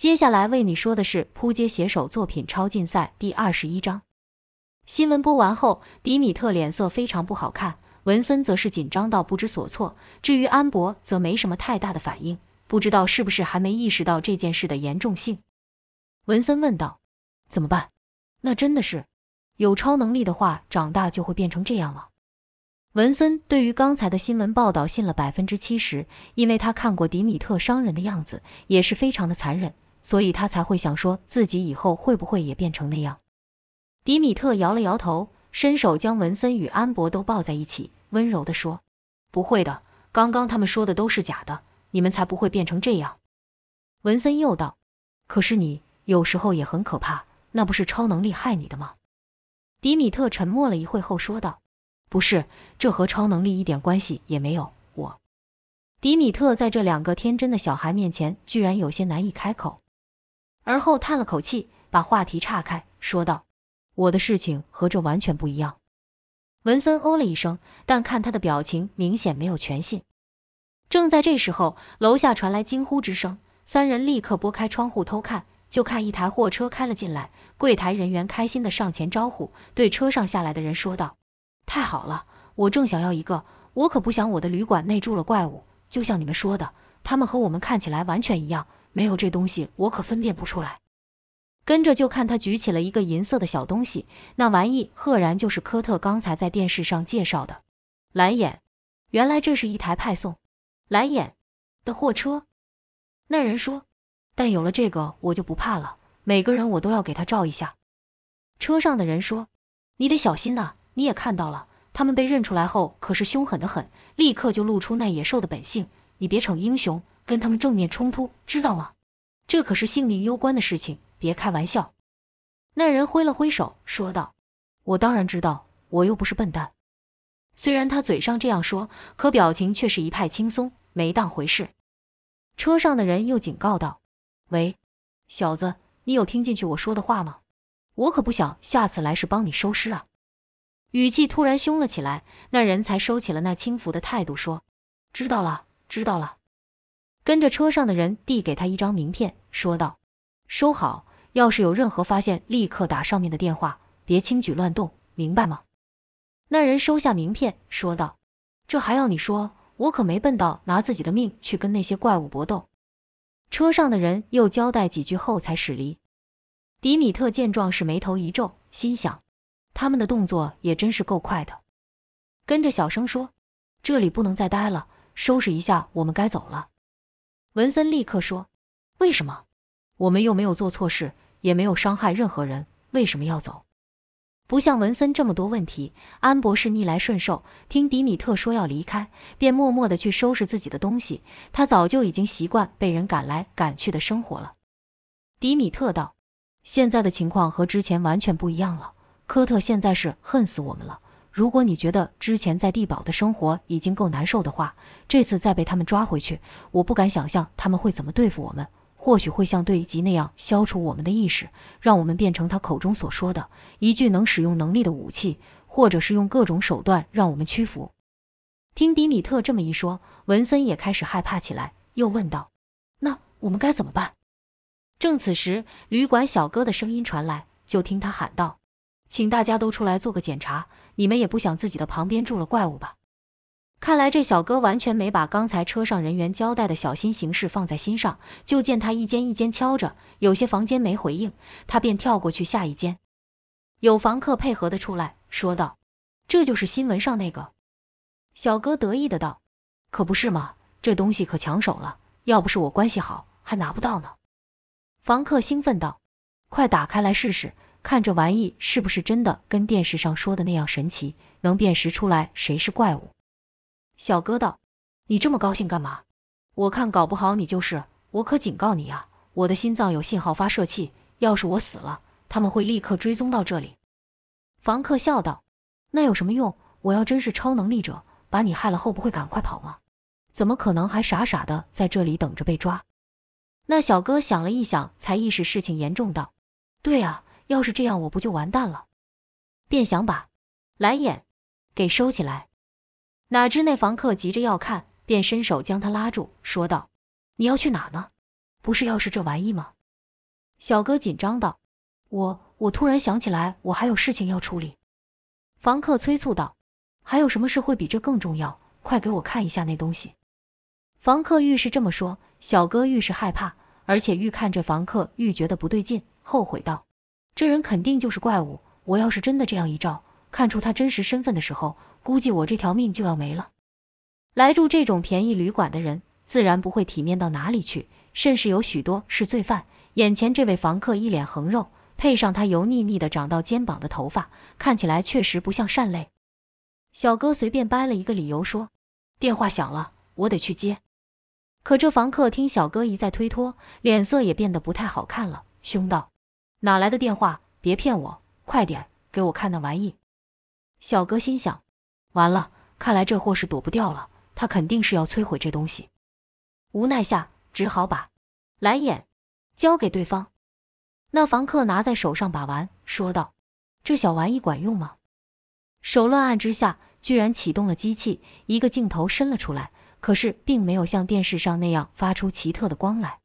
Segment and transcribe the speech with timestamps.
[0.00, 4.00] 接下来为你说的是扑街写手作品超竞赛第二十一章。
[4.86, 9.94] 新闻播完后，迪米特脸色非常不好看，文森则是紧张到不知所措。
[10.22, 15.40] 至于安博，则没什么太大的反应，不知道是不是还没意识到这件事的严重性。
[16.24, 17.00] 文森问道
[17.50, 17.90] ：“怎么办？
[18.40, 19.04] 那真的是
[19.58, 22.08] 有超能力的话，长大就会变成这样了。”
[22.94, 26.06] 文森对于刚才的新闻报道信了百分之七十，
[26.36, 33.18] 因为他看过迪米特伤人的样子，也是非常的残忍，所以他才会想说自己以后会不会也变成那样。
[34.04, 38.80] 迪米特摇了摇头，伸手将文森与安博都抱在一起，温柔地说
[39.30, 43.18] ：“不会的，刚刚他们说的都是假的，你们才不会变成这样。”
[44.02, 44.78] 文森又道
[45.28, 48.94] ：“可是你有时候也很可怕，那不是超能力害你的吗？”
[49.82, 51.60] 迪米特沉默了一会后说道
[52.08, 52.46] ：“不是，
[52.78, 55.20] 这和超能力一点关系也没有。”我，
[56.00, 59.80] 迪米特在这两个天真的小孩面前居然有些难以开口，
[60.64, 63.44] 而后叹了口气，把话题岔开，说道。
[63.94, 65.76] 我的事情和这完全不一样。
[66.62, 70.02] 文森哦了一声，但看他的表情，明显没有全信。
[70.88, 77.30] 正在这时候，楼下传来惊呼之声，三人立刻拨开窗户偷看，就看一台货车开了进来。
[77.56, 81.16] 柜台人员开心的上前招呼，对车上下来的人说道
[81.66, 82.24] ：“太好了，
[82.54, 83.44] 我正想要一个。
[83.74, 88.66] 我可不想我的旅馆内住了怪物，就像你们说的，他们和我们看起来完全一样。
[88.92, 90.80] 没有这东西，我可分辨不出来。”
[91.64, 97.62] 跟着就看他举起了一个银色的小东西，那玩意赫然就是科特刚才在电视上介绍的
[98.12, 98.62] 蓝眼。
[99.10, 100.36] 原来这是一台派送
[100.88, 101.34] 蓝眼
[101.84, 102.46] 的货车。
[103.28, 103.82] 那人说
[104.34, 105.98] ：“但有了这个，我就不怕了。
[106.24, 107.76] 每个人我都要给他照一下。”
[108.58, 109.48] 车上的人说
[109.98, 110.74] ：“你得小心呐！
[110.94, 115.88] 你也看到了，他们被认出来后可是凶狠的很，立刻就露出那野兽的本性。
[116.18, 117.00] 你别逞英雄，
[117.30, 118.94] 跟他们正面冲突，知道吗？
[119.46, 121.92] 这可是性命攸关的事情。”别开玩笑，
[122.74, 124.34] 那人挥了挥手说道
[124.82, 126.72] ：“我当然知道，我又不是笨蛋。”
[127.54, 131.68] 虽然他嘴上这样说，可表情却是一派轻松，没当回事。
[132.56, 134.00] 车上的人又警告道
[134.48, 134.76] ：“喂，
[135.28, 135.74] 小子，
[136.04, 137.40] 你有听进去我说的话吗？
[137.94, 140.06] 我可不想下次来是帮你收尸啊！”
[140.92, 144.64] 语气突然凶了起来，那人才收起了那轻浮的态度，说
[145.12, 146.38] ：“知道了，知道了。”
[147.30, 150.00] 跟着车上的人递给他一张名片，说道
[150.48, 155.62] ：“收好。”要是有任何发现，立刻打上面的电话，别轻举乱动，明白吗？
[156.48, 158.16] 那人收下名片，说道
[158.66, 159.52] ：“这还要你说？
[159.76, 162.66] 我可没笨到拿自己的命去跟那些怪物搏斗。”
[163.48, 165.96] 车上的人又交代几句后才驶离。
[166.80, 169.22] 迪米特见状是眉头一皱，心想：
[169.72, 171.60] 他们的动作也真是够快的。
[172.44, 173.30] 跟着小声说
[173.84, 176.66] ：“这里不能再待了，收拾一下，我们该走了。”
[177.54, 178.46] 文森立刻说
[178.98, 179.44] ：“为什么？”
[179.98, 183.64] 我们又没有做错事，也没有伤害任何人，为什么要走？
[184.46, 191.22] 不像文森这么多问题，安博士逆来顺受，听迪米特说要离开，便默默地去收拾自己的东西。
[191.52, 194.54] 他早就已经习惯被人赶来赶去的生活了。
[195.40, 196.14] 迪米特道
[196.62, 198.92] ：“现在的情况和之前完全不一样了。
[199.26, 201.00] 科特现在是恨死我们了。
[201.30, 204.74] 如果你觉得之前在地堡的生活已经够难受的话，
[205.06, 206.40] 这次再被他们抓回去，
[206.72, 208.66] 我不敢想象他们会怎么对付我们。”
[209.02, 211.48] 或许会像对吉那样消除我们的意识，
[211.80, 213.48] 让我们变成他口中所说的
[213.78, 217.92] 一具能使用能力的武器，或者是用各种手段让我们屈服。
[218.74, 222.50] 听迪米特这么一说，文森也开始害怕起来，又问道
[223.00, 224.12] ：“那我们该怎么办？”
[225.00, 228.58] 正此时，旅馆小哥的声音传来，就听他喊道
[229.08, 232.96] ：“请大家都出来做个检查，你们也不想自己的旁边住了怪物吧？”
[233.80, 238.20] 看来这小哥完全没把刚才车上人员交代的小心行事放在心上。
[238.44, 241.32] 就见他一间一间敲着，有些房间没回应，
[241.66, 242.98] 他便跳过去下一间。
[243.78, 245.78] 有房客配合的出来说道
[246.28, 247.52] ：“这就是新闻上那个。”
[248.34, 249.40] 小哥得意的道
[249.90, 254.10] ：“可不是嘛，这东西可抢手了，要不是我关系好，还拿不到呢。”
[255.00, 256.02] 房客兴奋道
[256.50, 263.10] ：“快打开来试试，看这玩意是不是真的跟电视上说的那样神奇，能辨识出来谁是怪物。”
[263.96, 264.58] 小哥道
[265.08, 266.00] ：“你这么高兴干嘛？
[266.54, 267.84] 我看搞不好你就是。
[268.10, 273.76] 我可警告你呀，我的心脏有信号发射器，要是我死了，他们会立刻追踪到这里。”
[274.60, 275.44] 房客笑道
[275.92, 276.56] ：“那有什么用？
[276.82, 279.78] 我要真是超能力者，把你害了后不会赶快跑吗？
[280.32, 282.84] 怎么可能还傻傻的在这里等着被抓？”
[283.66, 286.32] 那小哥想了一想，才意识事情严重，道
[286.82, 288.86] ：“对啊，要是这样，我不就完蛋了？”
[289.66, 290.28] 便想把
[290.78, 291.24] 蓝眼
[291.74, 292.48] 给收起来。
[293.28, 296.90] 哪知那房客急着要看，便伸手将他拉住，说道
[297.36, 298.10] ：“你要去哪呢？
[298.62, 299.72] 不是要是这玩意吗？
[300.58, 301.58] 小哥紧张道
[302.10, 304.76] ：“我我突然想起来，我还有事情要处理。”
[305.58, 306.56] 房客催促道
[307.02, 308.60] ：“还有什么事会比这更重要？
[308.82, 310.14] 快给我看一下那东西。”
[310.98, 313.56] 房客愈是这么说，小哥愈是害怕，
[313.86, 316.84] 而且愈看着房客愈觉得不对劲，后悔道
[317.34, 318.60] ：“这人肯定就是怪物。
[318.84, 323.50] 我要是真的这样一照，看出他真实身份的时候，估计我这条命就要没了。”
[324.34, 329.66] 来住这种便宜旅馆的人，自然不会体面到哪里去，甚至有许多是罪犯。
[329.94, 336.10] 眼前这位房客一脸横肉，配上他油腻腻的长到肩膀的头发，看起来确实不像善类。
[336.92, 338.70] 小哥随便掰了一个理由说
[339.18, 340.78] ：“电话响了，我得去接。”
[341.62, 346.09] 可这房客听小哥一再推脱，脸色也变得不太好看了，凶道
[346.60, 347.40] ：“哪来的电话？
[347.60, 348.22] 别骗我！
[348.44, 349.96] 快点给我看那玩意！”
[350.80, 351.62] 小哥心想：
[352.12, 354.08] 完了，看来这货是躲不掉了。
[354.34, 355.90] 他肯定是要摧毁这东西，
[356.72, 358.08] 无奈下只好把
[358.58, 359.06] 蓝眼
[359.54, 360.28] 交给对方。
[361.10, 363.34] 那房客拿在手上把玩，说道
[363.84, 364.96] ：“这小玩意管用吗？”
[365.82, 373.18] 手乱按之下，居然启动了机器，一个镜头伸了出来，可是并没有像电视上那样发出奇特的光来。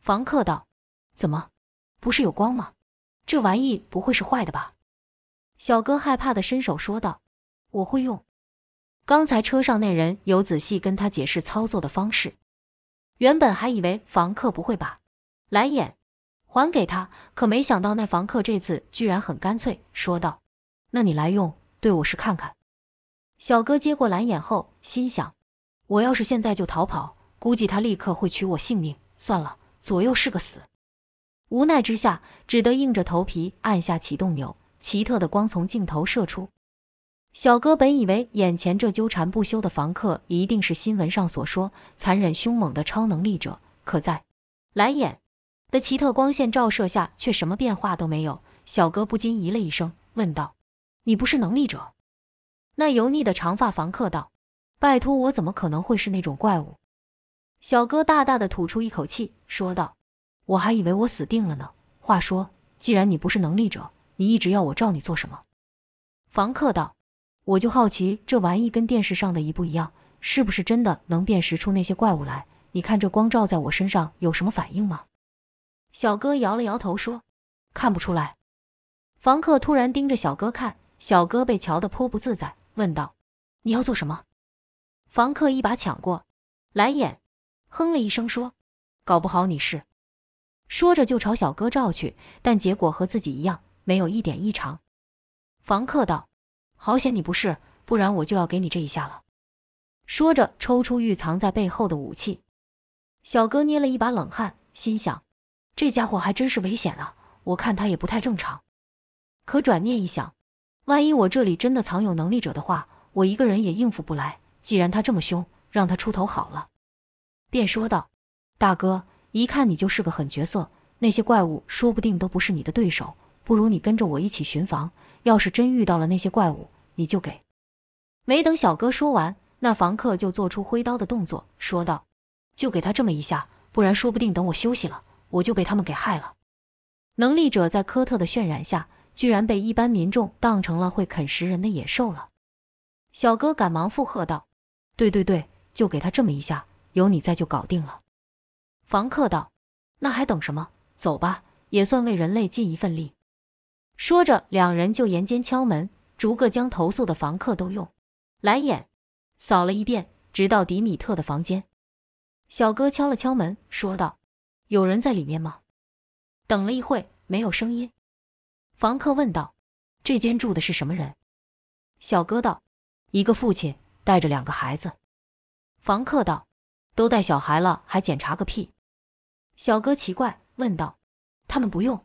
[0.00, 0.68] 房客道
[1.16, 1.48] ：“怎么，
[2.00, 2.72] 不是有光吗？
[3.26, 4.74] 这玩意不会是坏的吧？”
[5.58, 7.20] 小哥害怕的伸手说道
[7.70, 8.24] ：“我会用。”
[9.04, 12.36] 刚才车上那人有仔细跟他解释操作的方式，
[13.16, 15.00] 原本还以为房客不会把
[15.48, 15.96] 蓝眼
[16.46, 20.40] 还给他，可没想到那房客这次居然很干脆，说道
[20.92, 22.54] ：“那你来用，对我试看看。”
[23.38, 25.34] 小哥接过蓝眼后，心想：
[25.86, 28.96] 我要是现在就逃跑，估计他立刻会取我性命。
[29.16, 30.60] 算了，左右是个死。
[31.48, 36.48] 无奈之下，只得硬着头皮按下启动钮，奇特的光从镜头射出。
[37.32, 44.24] 小哥本以为眼前这纠缠不休的房客一定是新闻上所说残忍凶猛的超能力者，可在
[44.72, 45.20] 蓝眼
[45.70, 48.40] 的奇特光线照射下，却什么变化都没有。
[48.64, 50.54] 小哥不禁咦了一声，问道
[51.04, 51.92] ：“你不是能力者？”
[52.76, 54.30] 那油腻的长发房客道
[54.78, 56.76] ：“拜托，我怎么可能会是那种怪物？”
[57.60, 59.96] 小哥大大的吐出一口气，说道
[60.48, 61.70] ：“我还以为我死定了呢。
[62.00, 65.42] 话说，既然你不是能力者，你一直要我照你做什么？”
[66.28, 66.94] 房客道。
[67.44, 69.92] 我就好奇，这玩意跟电视上的一不一样？
[70.20, 72.46] 是不是真的能辨识出那些怪物来？
[72.72, 75.06] 你看这光照在我身上有什么反应吗？
[75.92, 77.22] 小哥摇了摇头说
[77.72, 78.36] ：“看不出来。”
[79.18, 83.14] 房客突然盯着小哥看，小哥被瞧得颇不自在，问道
[83.64, 84.24] ：“你要做什么？”
[85.08, 86.26] 房客一把抢过
[86.74, 87.20] 蓝眼，
[87.68, 88.52] 哼了一声说
[89.04, 89.84] ：“搞不好你是。”
[90.68, 94.80] 说着就朝小哥照去，但结果和自己一样，没有一点异常。
[95.60, 96.28] 房客道。
[96.80, 99.22] 好险你不是，不然我就要给你这一下了。
[100.06, 102.40] 说着，抽出预藏在背后的武器。
[103.24, 105.24] 小哥捏了一把冷汗，心想：
[105.74, 107.16] 这家伙还真是危险啊！
[107.42, 108.62] 我看他也不太正常。
[109.44, 110.34] 可转念一想，
[110.84, 114.38] 万一我这里真的藏有能力者的话，我一个人也应付不来。
[114.62, 116.68] 既然他这么凶，让他出头好了。
[117.50, 118.08] 便说道
[118.56, 123.14] ：“大哥，一看你就是个狠角色，那些怪物说不定都不是你的对手。
[123.44, 124.90] 不如你跟着我一起巡防。”
[125.24, 127.42] 要是真遇到了那些怪物，你就给。
[128.24, 132.04] 没等小哥说完，那房客就做出挥刀的动作，说道
[132.56, 136.34] ：“就给他这么一下，不然说不定等我休息了，我就被他们给害了。”
[137.16, 142.28] 能力者在科特的渲染下，居然被一般民众当成了会啃食人的野兽了。
[143.12, 144.46] 小哥赶忙附和道
[144.96, 148.00] ：“对对对，就给他这么一下，有你在就搞定了。”
[148.88, 149.52] 房客道
[150.00, 150.70] ：“那还等什么？
[150.96, 153.12] 走吧，也算为人类尽一份力。”
[153.98, 157.86] 说着，两人就沿间敲门，逐个将投诉的房客都用
[158.40, 158.88] 蓝眼
[159.36, 161.64] 扫了一遍，直到迪米特的房间。
[162.48, 164.18] 小哥敲了敲门，说道
[164.68, 165.60] ：“有人在里面吗？”
[166.48, 167.92] 等了一会，没有声音。
[168.72, 169.54] 房客问道
[170.02, 171.14] ：“这间住的是什么人？”
[172.00, 172.62] 小哥道
[173.12, 174.92] ：“一个父亲带着两个孩子。”
[175.78, 176.46] 房客道
[176.96, 178.70] ：“都带小孩了，还检查个屁？”
[179.58, 180.98] 小哥奇怪，问道
[181.48, 182.04] ：“他们不用？”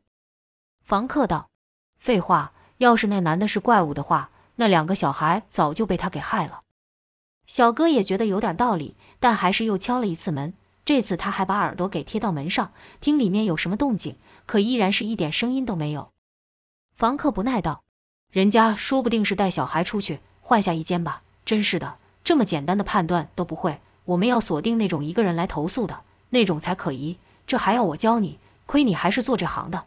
[0.83, 1.51] 房客道。
[1.99, 6.63] 废话，要是那男的是怪物的话，那两个小孩早就被他给害了。
[7.45, 10.55] 小哥也觉得有点道理，但还是又敲了一次门。
[10.83, 14.17] 这次他还把耳朵给贴到门上，听里面有什么动静，
[14.47, 16.09] 可依然是一点声音都没有。
[16.95, 17.83] 房客不耐道
[18.33, 21.21] ：“人家说不定是带小孩出去，换下一间吧。
[21.45, 23.79] 真是的，这么简单的判断都不会。
[24.05, 28.39] 我们要锁定那种一个人来投诉的那种才可疑，这还要我教你？
[28.65, 29.85] 亏你还是做这行的。”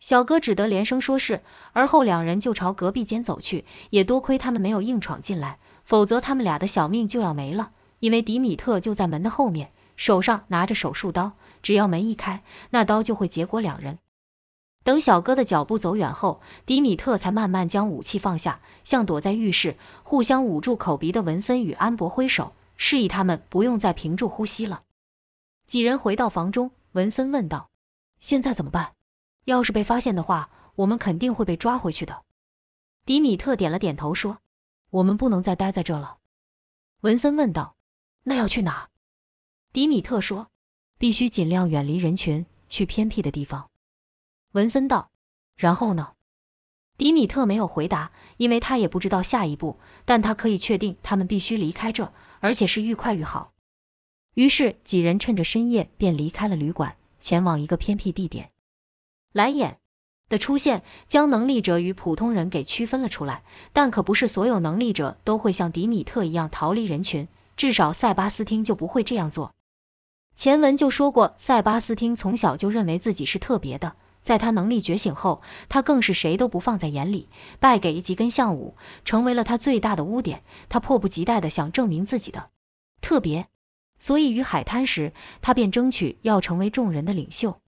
[0.00, 3.64] 小哥只得连声说是，而后两人就朝隔壁间走去。
[3.90, 7.70] 也多亏他们没有硬闯进来，否则他们俩的小命就要没了。
[8.00, 13.98] 因为迪米特就在门的后面，手上拿着手术刀，只要门一开，那刀就会结果两人。
[14.82, 24.82] 等小哥的脚步走远后，迪米特才慢慢将武器放下，向躲在浴室互相捂住口鼻的文森与安博挥手，示意他们不用再屏住呼吸了。
[25.72, 27.70] 几人回到房中，文森问道
[28.20, 28.94] ：“现在怎么办？
[29.46, 32.24] 要是被发现的话，我们肯定会被抓回去的。”
[33.06, 34.42] 迪米特点了点头，说
[34.92, 36.18] ：“我们不能再待在这了。”
[37.00, 37.76] 文森问道
[38.24, 38.90] ：“那要去哪？”
[39.72, 40.50] 迪米特说
[41.00, 43.70] ：“必须尽量远离人群，去偏僻的地方。”
[44.52, 45.10] 文森道
[45.56, 46.16] ：“然后呢？”
[46.98, 53.51] 迪米特没有回答，因为他也不知道下一步，但他可以确定他们必须离开这，而且是愈快愈好。
[54.34, 58.50] 于是几人趁着深夜便离开了旅馆，前往一个偏僻地点。
[59.32, 59.78] 蓝眼
[60.28, 69.52] 的出现将能力者与普通人给区分了出来，但可不是所有能力者都会像迪米特一样逃离人群，至少塞巴斯汀就不会这样做。
[70.34, 73.96] 前文就说过，塞巴斯汀从小就认为自己是特别的。
[74.22, 80.42] 在他能力觉醒后，他更是谁都不放在眼里，败给吉根相武，成为了他最大的污点。
[80.68, 82.50] 他迫不及待地想证明自己的
[83.00, 83.48] 特别，
[84.02, 87.60] 所以于海滩时，他便争取要成为众人的领袖。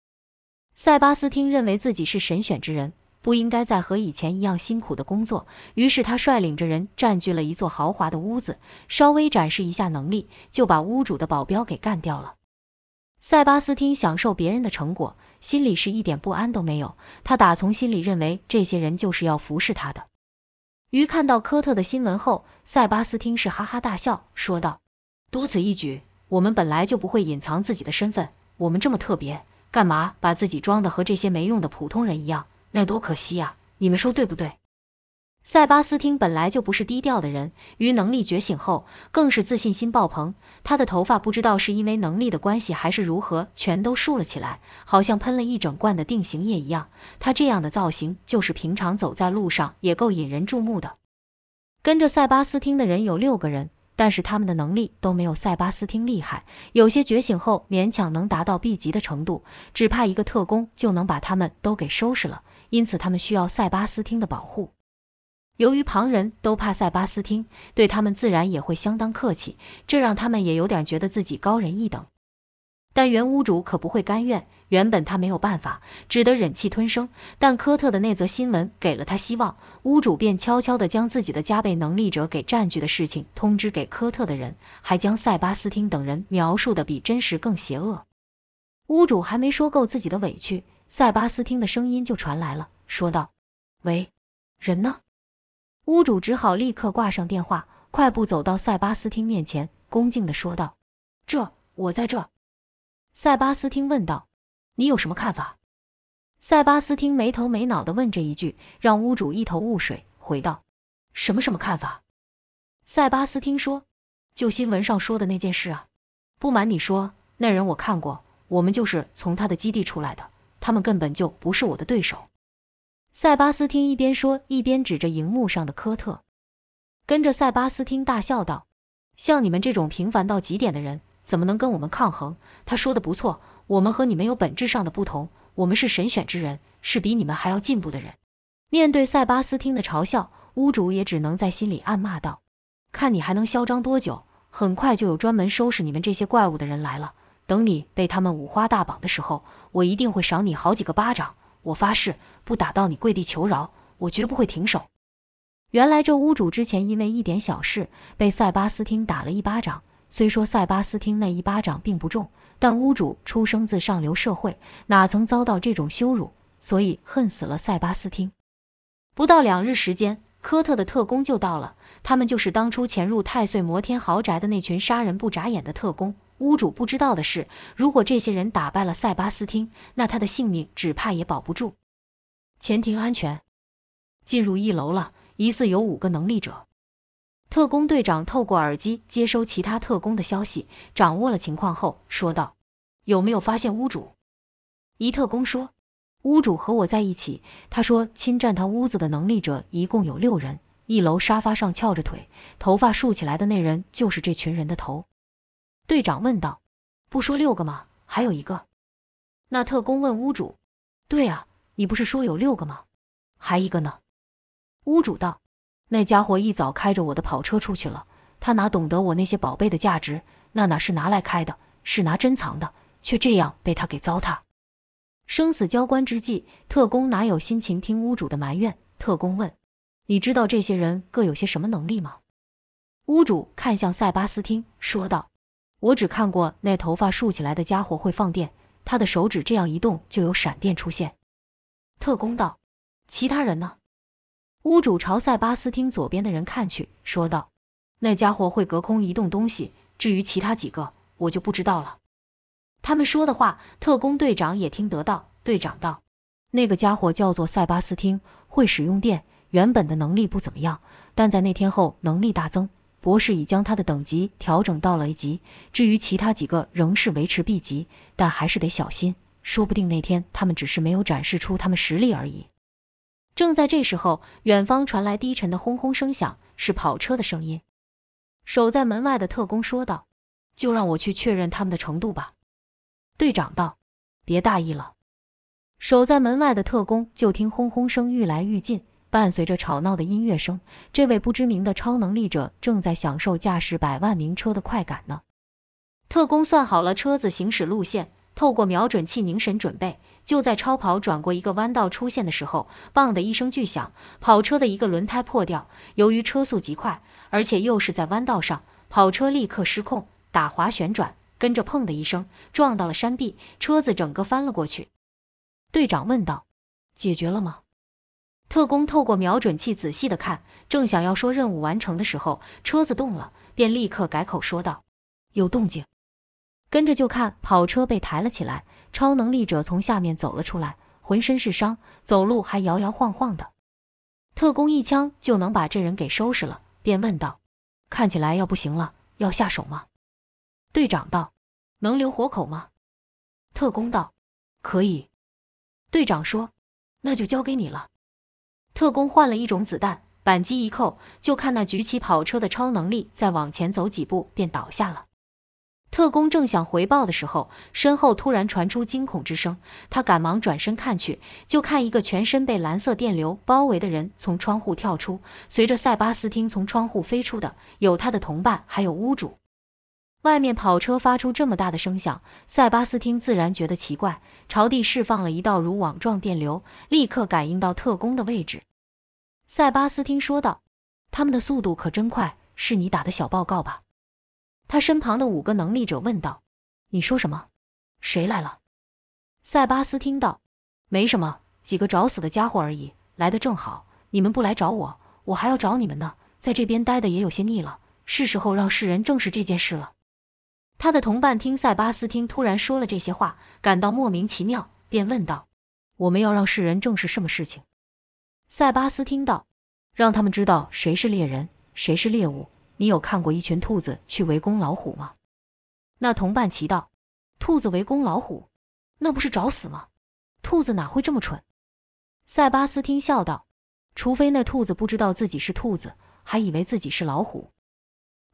[0.75, 12.35] 塞巴斯汀认为自己是神选之人，不应该再和以前一样辛苦的工作，于是他率领着人占据了一座豪华的屋子，稍微展示一下能力，就把屋主的保镖给干掉了。
[13.21, 15.17] 塞巴斯汀享受别人的成果。
[15.41, 20.07] 心里是一点不安都没有，他打从心里认为这些人就是要服侍他的。
[20.91, 24.81] 于看到科特的新闻后，塞巴斯汀是哈哈大笑，说道
[25.31, 26.03] ：“多此一举，
[26.35, 32.47] 我们本来就不会隐藏自己的身份，我们这么特别，干嘛把自己装的和这些没用的普通人一样？
[32.73, 33.57] 那多可惜呀！
[33.79, 34.55] 你们说对不对？”
[35.45, 40.35] 塞巴斯汀本来就不是低调的人，于能力觉醒后更是自信心爆棚。
[40.65, 46.89] 他的头发不知道是因为能力的关系还是如何，全都竖了起来，好像喷了一整罐的定型液一样。
[47.21, 50.97] 他这样的造型，就是平常走在路上也够引人注目的。
[51.83, 62.43] 跟着塞巴斯汀的人有六个人，但是他们的能力都没有塞巴斯汀厉害，有些觉醒后勉强能达到 B 级的程度，只怕一个特工就能把他们都给收拾了。
[62.71, 64.73] 因此，他们需要塞巴斯汀的保护。
[65.59, 72.05] 由于旁人都怕塞巴斯汀，对他们自然也会相当客气，这让他们也有点觉得自己高人一等。
[72.93, 77.09] 但原屋主可不会甘愿，原本他没有办法，只得忍气吞声。
[77.39, 88.07] 但科特的那则新闻给了他希望，屋主便悄悄地将自己的加倍能力者给占据的事情通知给科特的人，还将塞巴斯汀等人描述的比真实更邪恶。
[88.89, 93.31] 屋主还没说够自己的委屈，塞巴斯汀的声音就传来了，说道
[93.83, 94.11] ：“喂，
[94.59, 95.01] 人呢？”
[95.87, 100.77] 屋主只好立刻挂上电话，快步走到塞巴斯汀面前，恭敬地说道
[101.27, 102.31] ：“这，我在这。”
[103.15, 104.27] 塞巴斯汀问道
[104.75, 105.59] ：“你有什么看法？”
[106.39, 110.63] 塞巴斯汀没头没脑地问这一句，让屋主一头雾水，回道
[111.15, 112.03] ：“什么什么看法？”
[112.85, 113.85] 塞巴斯汀说
[114.35, 115.87] ：“就新闻上说的那件事啊。
[116.39, 120.29] 不瞒你说，那人我看过，我们就是从他的基地出来的，
[120.61, 122.29] 他们根本就不是我的对手。”
[123.11, 126.23] 塞巴斯汀一边说，一边指着荧幕上的科特，
[127.07, 128.67] 跟着塞巴斯汀大笑道
[129.17, 138.15] ：“像你们这种平凡到极点的人，怎么能跟我们抗衡？”他说的不错，我们和你们有本质上的不同，我们是神选之人，是比你们还要进步的人。
[138.71, 142.41] 面对塞巴斯汀的嘲笑，屋主也只能在心里暗骂道
[142.93, 144.25] ：“看你还能嚣张多久！
[144.51, 147.15] 很快就有专门收拾你们这些怪物的人来了。
[147.47, 154.83] 等你被他们五花大绑的时候，我一定会赏你好几个巴掌。”我发誓，不打到你跪地求饶，我绝不会停手。
[155.71, 162.29] 原来这屋主之前因为一点小事被塞巴斯汀打了一巴掌，虽说塞巴斯汀那一巴掌并不重，
[162.65, 168.33] 但屋主出生自上流社会，哪曾遭到这种羞辱，所以恨死了塞巴斯汀。
[169.15, 176.15] 不到两日时间，科特的特工就到了，他们就是当初潜入太岁摩天豪宅的那群杀人不眨眼的特工。
[176.39, 181.75] 屋主不知道的是，如果这些人打败了塞巴斯汀，那他的性命只怕也保不住。
[182.59, 183.43] 前庭安全，
[184.25, 186.67] 进入一楼了，疑似有五个能力者。
[187.55, 192.57] 特工队长透过耳机接收其他特工的消息，掌握了情况后说道
[193.07, 194.11] ：“有没有发现屋主？”
[194.99, 195.71] 一特工说
[196.23, 197.45] ：“屋主和我在一起。
[197.71, 205.05] 他说侵占他屋子的能力者一共有六人，一楼沙发上翘着腿、头发竖起来的那人就是这群人的头。”
[205.87, 206.61] 队长问道
[207.09, 207.87] ：“不说六个吗？
[208.05, 208.67] 还有一个？”
[209.51, 210.57] 那特工问屋主
[211.07, 211.47] ：“对啊，
[211.77, 212.81] 你不是说有六个吗？
[213.39, 214.01] 还一个呢？”
[214.87, 215.41] 屋主道
[215.95, 218.05] ：“那家伙一早开着我的跑车出去了，
[218.41, 220.23] 他哪懂得我那些宝贝的价值？
[220.51, 222.75] 那哪是拿来开的，是拿珍藏的。
[223.01, 224.39] 却这样被他给糟蹋。
[225.27, 228.77] 生死交关之际，特工哪有心情听屋主的埋怨？
[228.99, 229.55] 特工问
[230.07, 232.17] ：“你知道这些人各有些什么能力吗？”
[233.07, 235.31] 屋主看向塞巴斯汀，说道
[235.79, 238.51] ：“我只看过那头发竖起来的家伙会放电，
[238.85, 241.15] 他的手指这样一动就有闪电出现。”
[242.01, 242.59] 特工道
[243.07, 243.77] ：“其他人呢？”
[244.65, 247.51] 屋主朝塞巴斯汀左边的人看去，说道
[248.01, 251.99] ：“那家伙会隔空移动东西，至于其他几个，我就不知道了。”
[252.81, 255.29] 他们说的话，特工队长也听得到。
[255.43, 256.01] 队长道
[256.53, 259.25] ：“那个家伙叫做塞巴斯汀，会使用电。
[259.51, 260.81] 原本的能力不怎么样，
[261.15, 262.71] 但在那天后能力大增。
[263.03, 265.41] 博士已将他的等级调整到了 A 级。
[265.75, 269.15] 至于其他几个，仍是维持 B 级，但还是得小心。
[269.43, 272.47] 说不定那天他们只是没有展示出他们实力而已。”
[273.35, 277.61] 正在这时候，远方传来低沉的轰轰声响，是跑车的声音。
[278.45, 280.07] 守在门外的特工说道
[280.55, 282.35] ：“就让我去确认他们的程度吧。”
[283.19, 283.79] 队长道
[284.25, 284.93] ：“别大意了。”
[285.81, 290.61] 守在门外的特工就听轰轰声愈来愈近，伴随着吵闹的音乐声，
[290.93, 295.23] 这位不知名的超能力者正在享受驾驶百万名车的快感呢。
[296.09, 299.99] 特工算好了车子行驶路线，透过瞄准器凝神准备。
[300.25, 305.69] 就在超跑转过一个弯道出现的时候，砰的一声巨响，跑车的一个轮胎破掉。
[305.97, 311.17] 由于车速极快，而且又是在弯道上，跑车立刻失控，打滑旋转。
[311.37, 314.89] 跟着砰的一声撞到了山壁，车子整个翻了过去。
[315.71, 316.47] 队长问道
[316.95, 317.59] ：“解决了吗？”
[318.49, 324.85] 特工透过瞄准器仔细的看，正想要说任务完成的时候，车子动了，便立刻改口说道
[325.35, 325.85] ：“有动静。”
[326.75, 333.53] 跟着就看跑车被抬了起来，超能力者从下面走了出来，浑身是伤，走路还摇摇晃晃的。
[334.35, 337.39] 特工一枪就能把这人给收拾了，便问道
[337.89, 339.87] ：“看起来要不行了，要下手吗？”
[340.75, 341.33] 队长道。
[341.79, 342.71] 能留活口吗？
[343.53, 344.13] 特工道
[344.61, 345.09] ：“可以。”
[345.93, 346.51] 队长说
[347.03, 347.91] ：“那就交给你了。”
[348.75, 355.07] 特工换了一种子弹，扳机一扣，就看那举起跑车的超能力再往前走几步便倒下了。
[355.95, 369.39] 特工正想回报的时候，身后突然传出惊恐之声，他赶忙转身看去，就看一个全身被蓝色电流包围的人从窗户跳出，随着塞巴斯汀从窗户飞出的有他的同伴，还有屋主。
[370.23, 378.63] 外面跑车发出这么大的声响，塞巴斯汀自然觉得奇怪，朝地释放了一道如网状电流，立刻感应到特工的位置。
[379.47, 380.63] 塞巴斯汀说道
[381.13, 383.83] ：“他们的速度可真快，是你打的小报告吧？”
[384.67, 386.43] 他身旁的五个能力者问道
[386.91, 387.49] ：“你说什么？
[388.01, 388.61] 谁来了？”
[389.43, 390.41] 塞巴斯汀道
[390.89, 393.87] ：“没什么，几个找死的家伙而已，来的正好。
[394.11, 396.15] 你们不来找我，我还要找你们呢。
[396.41, 399.93] 在这边待的也有些腻了，是时候让世人正视这件事了。”
[400.77, 405.47] 他的同伴听塞巴斯汀突然说了这些话，感到莫名其妙，便问道
[405.97, 407.63] ：“我们要让世人正视什么事情？”
[408.49, 409.47] 塞巴斯汀道
[409.95, 412.49] ：“让他们知道谁是猎人，谁是猎物。
[412.77, 415.15] 你有看过一群兔子去围攻老虎吗？”
[415.99, 416.91] 那同伴奇道
[417.39, 418.49] ：“兔子围攻老虎，
[418.99, 419.89] 那不是找死吗？
[420.43, 421.43] 兔子哪会这么蠢？”
[422.27, 423.47] 塞巴斯汀笑道
[423.95, 427.51] ：“除非那兔子不知道自己是兔子，还以为自己是老虎。”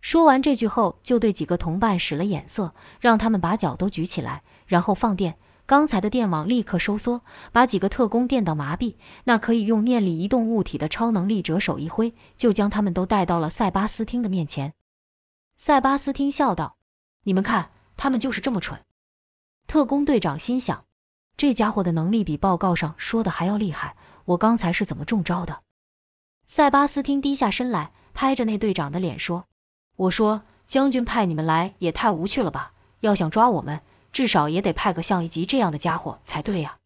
[0.00, 5.38] 说完这句后，就对几个同伴使了眼色，让他们把脚都举起来，然后放电。
[5.70, 8.96] 刚才的电网立刻收缩，把几个特工电到麻痹。
[9.22, 14.74] 那可以用念力移动物体的超能力者手一挥，就将他们都带到了塞巴斯汀的面前。
[15.56, 16.76] 塞巴斯汀笑道
[17.22, 18.84] ：“你们看，他们就是这么蠢。”
[19.68, 20.86] 特工队长心想：
[21.36, 23.94] 这家伙的能力比报告上说的还要厉害。
[24.24, 25.60] 我刚才是怎么中招的？
[26.46, 29.44] 塞巴斯汀低下身来，拍着那队长的脸说。
[29.94, 32.72] 我说：“将军派你们来也太无趣了吧！
[33.02, 33.80] 要想抓我们，
[34.12, 36.78] 至少也得派个像一吉这样的家伙才对呀。”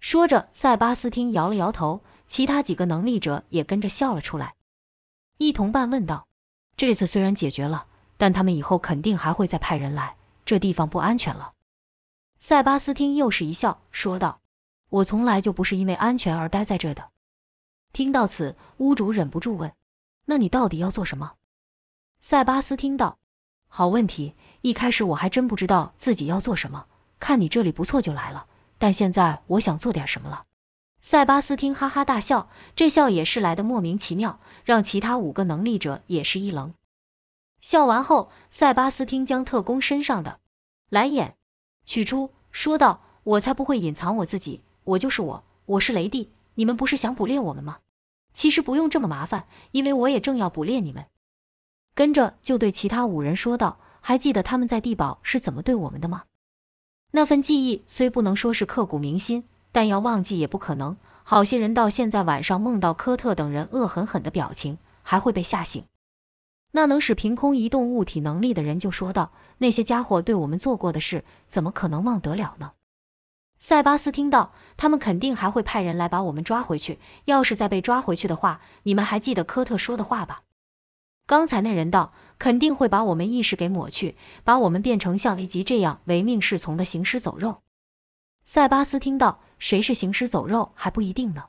[0.00, 4.54] 说着，塞巴斯汀摇了摇头，其他几个能力者也跟着笑了出来。
[5.38, 6.28] 一同伴问道
[6.76, 11.54] ：“这次虽然解决了，但他们以后肯定还会再派人来，这地方不安全了。”
[12.38, 14.40] 塞巴斯汀又是一笑，说道
[14.90, 17.10] ：“我从来就不是因为安全而待在这的。”
[17.92, 19.72] 听到此，屋主忍不住问
[20.26, 21.34] ：“那你到底要做什么？”
[22.20, 23.18] 塞巴斯汀道
[23.66, 26.86] ：“好问题，一开始我还真不知道自己要做什么。
[27.20, 28.46] 看你这里不错就来了，
[28.78, 30.44] 但现在我想做点什么了。”
[31.00, 36.74] 塞巴斯汀哈哈大笑，这笑也是来的莫名其妙，让其他五个能力者也是一愣。
[37.60, 40.40] 笑完后，塞巴斯汀将特工身上的
[40.90, 41.36] 蓝眼
[41.86, 46.30] 取出，说道：“我才不会隐藏我自己，我就是我，我是雷帝。
[46.54, 47.78] 你们不是想捕猎我们吗？
[48.32, 51.06] 其实不用这么麻烦，因为我也正要捕猎你们。”
[51.94, 56.22] 跟着就对其他五人说道：“还记得他们在地堡是怎么对我们的吗？”
[57.12, 60.96] 那份记忆虽不能说是刻骨铭心，但要忘记也不可能。
[61.24, 65.84] 好些人到现在晚上梦到科特等人恶狠狠的表情，还会被吓醒。
[66.72, 72.72] 那能使凭空移动物体能力的人就说道：“那些家伙对我们做过的事，怎么可能忘得了呢？”
[73.60, 76.98] 塞巴斯听到，他们肯定还会派人来把我们抓回去。
[77.26, 80.44] 要是再被抓回去的话，你们还记得科特说的话吧？
[81.26, 87.62] 刚才那人道：“肯定会把我们意识给抹去，把我们变成像雷吉这样唯命是从的行尸走肉。”
[88.44, 91.44] 塞巴斯听到，谁是行尸走肉还不一定呢。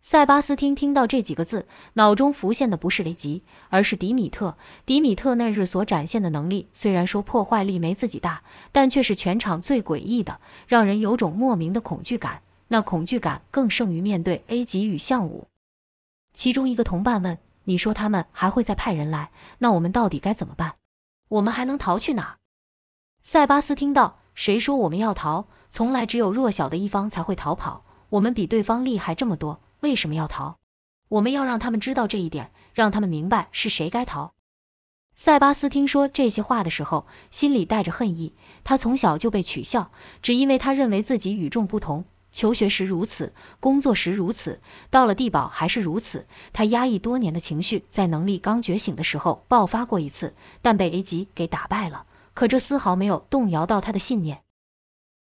[0.00, 4.56] 塞巴斯汀听到这几个字，脑中浮现的不是雷吉，而是迪米特。
[4.84, 10.38] 迪米特那日所展现的能力，虽然说破坏力没自己大，但却是全场最诡异的，
[10.68, 12.42] 让人有种莫名的恐惧感。
[12.68, 15.48] 那恐惧感更胜于面对 A 级与项武。
[16.34, 19.30] 其中一个同伴问：“你说他们还会再派人来？
[19.58, 20.76] 那我们到底该怎么办？
[21.28, 22.38] 我们还能逃去哪？”
[23.22, 25.46] 塞巴斯听到：“谁说我们要逃？
[25.70, 27.84] 从来只有弱小的一方才会逃跑。
[28.10, 30.56] 我们比对方厉害这么多。”为什么要逃？
[31.08, 34.32] 我们要让他们知道这一点，让他们明白是谁该逃。
[35.14, 38.34] 塞巴斯听说这些话的时候，心里带着恨意。
[38.64, 39.90] 他从小就被取笑，
[40.22, 42.06] 只因为他认为自己与众不同。
[42.34, 46.26] 求学时如此，工作时如此，到了地堡还是如此。
[46.52, 52.06] 他压抑多年的情绪，在能力刚觉醒的时候爆发过一次，但被 A 级给打败了。
[52.34, 54.42] 可这丝毫没有动摇到他的信念。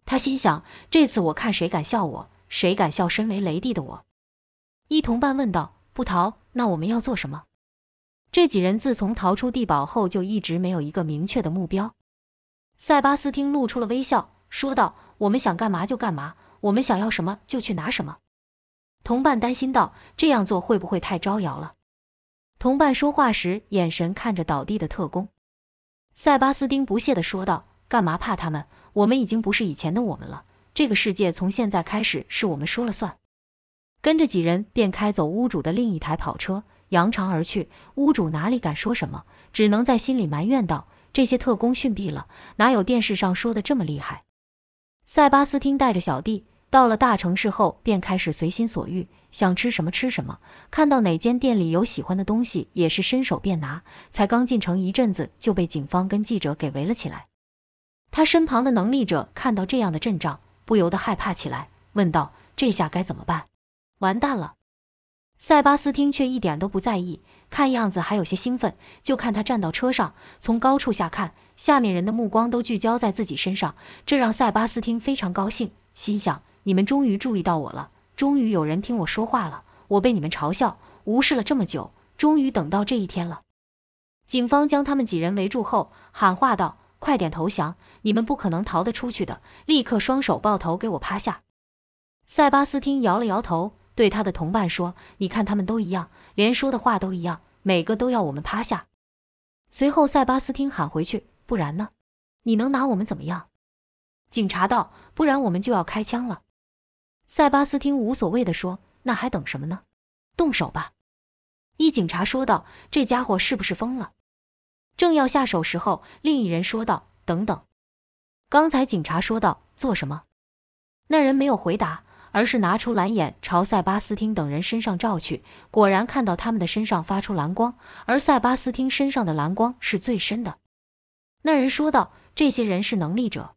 [0.05, 4.05] 他心想：这次我看谁敢笑我，谁敢笑身为雷帝的我。
[4.87, 7.43] 一同伴问道：“不逃，那我们要做什么？”
[8.31, 11.93] 这几人自从逃出地堡后，就一直没有一个明确的目标。
[12.75, 18.17] 塞巴斯汀露出了微笑，说道：“我们想干嘛就干嘛，我们想要什么就去拿什么。”
[19.03, 21.73] 同伴担心道：“这样做会不会太招摇了？”
[22.59, 25.27] 同伴说话时，眼神看着倒地的特工。
[26.13, 28.65] 塞巴斯汀不屑地说道：“干嘛怕他们？
[28.93, 30.45] 我们已经不是以前的我们了。
[30.73, 33.17] 这个世界从现在开始是我们说了算。”
[34.01, 37.69] 跟着几人便开走屋主的另一台跑车，扬长而去。
[37.95, 44.23] 屋主哪里敢说什么，只能在心里埋怨道：“这些特工逊毙了，哪有电视上说的这么厉害？”
[45.05, 50.39] 塞巴斯汀带着小弟到了大城市后，便开始随心所欲，想吃什么吃什么，
[50.71, 53.83] 看到哪间店里有喜欢的东西，也是伸手便拿。
[54.09, 57.27] 才刚进城一阵子，就被警方跟记者给围了起来。
[58.09, 63.45] 他身旁的能力者看到这样的阵仗，不由得害怕起来，问道：“这下该怎么办？”
[64.01, 64.55] 完蛋了，
[65.37, 68.75] 塞巴斯汀却一点都不在意，看样子还有些兴奋。
[69.03, 73.75] 就看他站到车上，从高处下看，下面人的目光都聚焦在自己身上，
[74.07, 79.63] 这让塞巴斯汀非常高兴，心想：你们终于注意到我了，终于有人听我说话了。
[79.89, 83.41] 我被你们嘲笑、无视了这么久，终于等到这一天了。
[84.25, 89.41] 警方将他们几人围住后，喊话道：“快点投降，你们不可能逃得出去的！
[89.65, 91.41] 立刻双手抱头，给我趴下！”
[92.25, 93.73] 塞巴斯汀摇了摇头。
[93.95, 98.87] 对他的同伴说：“你看，他们都一样，连说的话都一样，每个都要我们趴下。”
[99.69, 101.89] 随后，塞巴斯汀喊回去：“不然呢？
[102.43, 103.49] 你能拿我们怎么样？”
[104.31, 106.41] 警察道：“不然我们就要开枪了。”
[107.35, 109.85] 塞巴斯汀无所谓地说：“那还等什么呢？
[110.37, 110.91] 动手吧！”
[111.77, 114.11] 一警察说道：“这家伙是不是疯了？”
[114.95, 117.63] 正要下手时候，另一人说道：“等等。”
[118.49, 120.25] 刚才警察说道：“做什么？”
[121.09, 122.03] 那人没有回答。
[122.33, 130.57] 而是拿出蓝眼朝塞巴斯汀等人身上照去，果然看到他们的身上发出蓝光，而塞巴斯汀身上的蓝光是最深的。
[131.43, 133.55] 那人说道：“这些人是能力者。”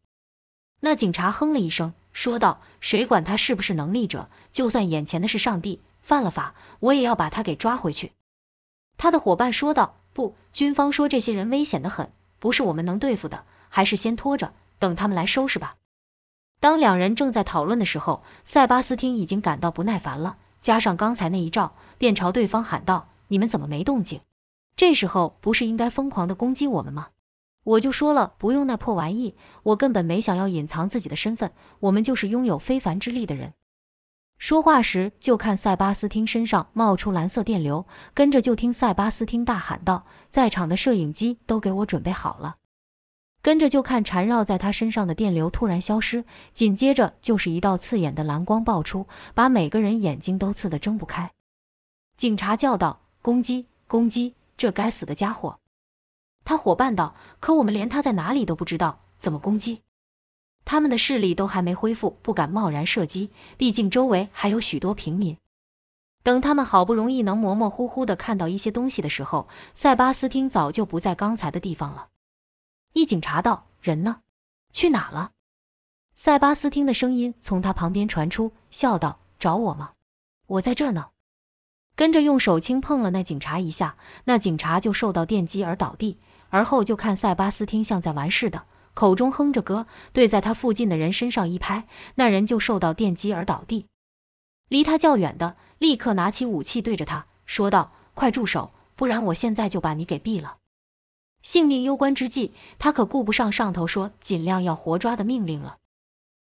[0.80, 4.30] 那警察哼了一声，说道：“谁管他是不是能力者？
[4.50, 8.12] 就算眼前的是上帝，犯了法，我也要把他给抓回去。”
[8.96, 15.76] 他的伙伴说道：“不，军方说这些人危险的很，不是我们能对付的，还是先拖着，等他们来收拾吧。”
[16.58, 24.22] 当两人正在讨论的时候，塞巴斯汀已经感到不耐烦了，加上刚才那一照，便朝对方喊道：“你们怎么没动静？
[24.74, 27.08] 这时候不是应该疯狂的攻击我们吗？
[27.66, 31.50] 我就说了，不用那破玩意，我根本没想要隐藏自己的身份，
[31.80, 33.54] 我们就是拥有非凡之力的人。”
[34.38, 42.56] 说话时，就看塞巴斯汀身上冒出蓝色电流，跟着就听塞巴斯汀大喊道：“在场的摄影机都给我准备好了。”
[43.42, 51.32] 跟着就看缠绕在他身上的电流突然消失，紧接着就是一道刺眼的蓝光爆出，把每个人眼睛都刺得睁不开。
[52.16, 53.66] 警察叫道：“攻击！
[53.88, 54.34] 攻击！
[54.56, 55.58] 这该死的家伙！”
[56.46, 59.82] 他伙伴道：“可我们连他在哪里都不知道，怎么攻击？
[60.64, 65.36] 他们的视力都还没恢复，不敢贸然射击，毕竟周围还有许多平民。”
[66.22, 72.10] 等他们好不容易能模模糊糊地看到一些东西的时候，塞巴斯汀早就不在刚才的地方了。
[72.92, 74.20] 一警察道：“人呢？
[74.72, 75.32] 去哪了？”
[76.14, 79.94] 塞巴斯汀的声音从他旁边传出，笑道：“找我吗？
[80.46, 81.08] 我在这呢。”
[81.96, 86.18] 跟着用手轻碰了那警察一下，那警察就受到电击而倒地。
[86.50, 93.86] 而后就看塞巴斯汀像在玩似的，口中哼着歌，对在他附近的人身上一拍，那人就受到电击而倒地。
[94.68, 100.56] 离他较远的立刻拿起武器对着他说道：“快住手，不然我现在就把你给毙了。”
[101.42, 105.76] 性命攸关之际，他可顾不上上头说尽量要活抓的命令了。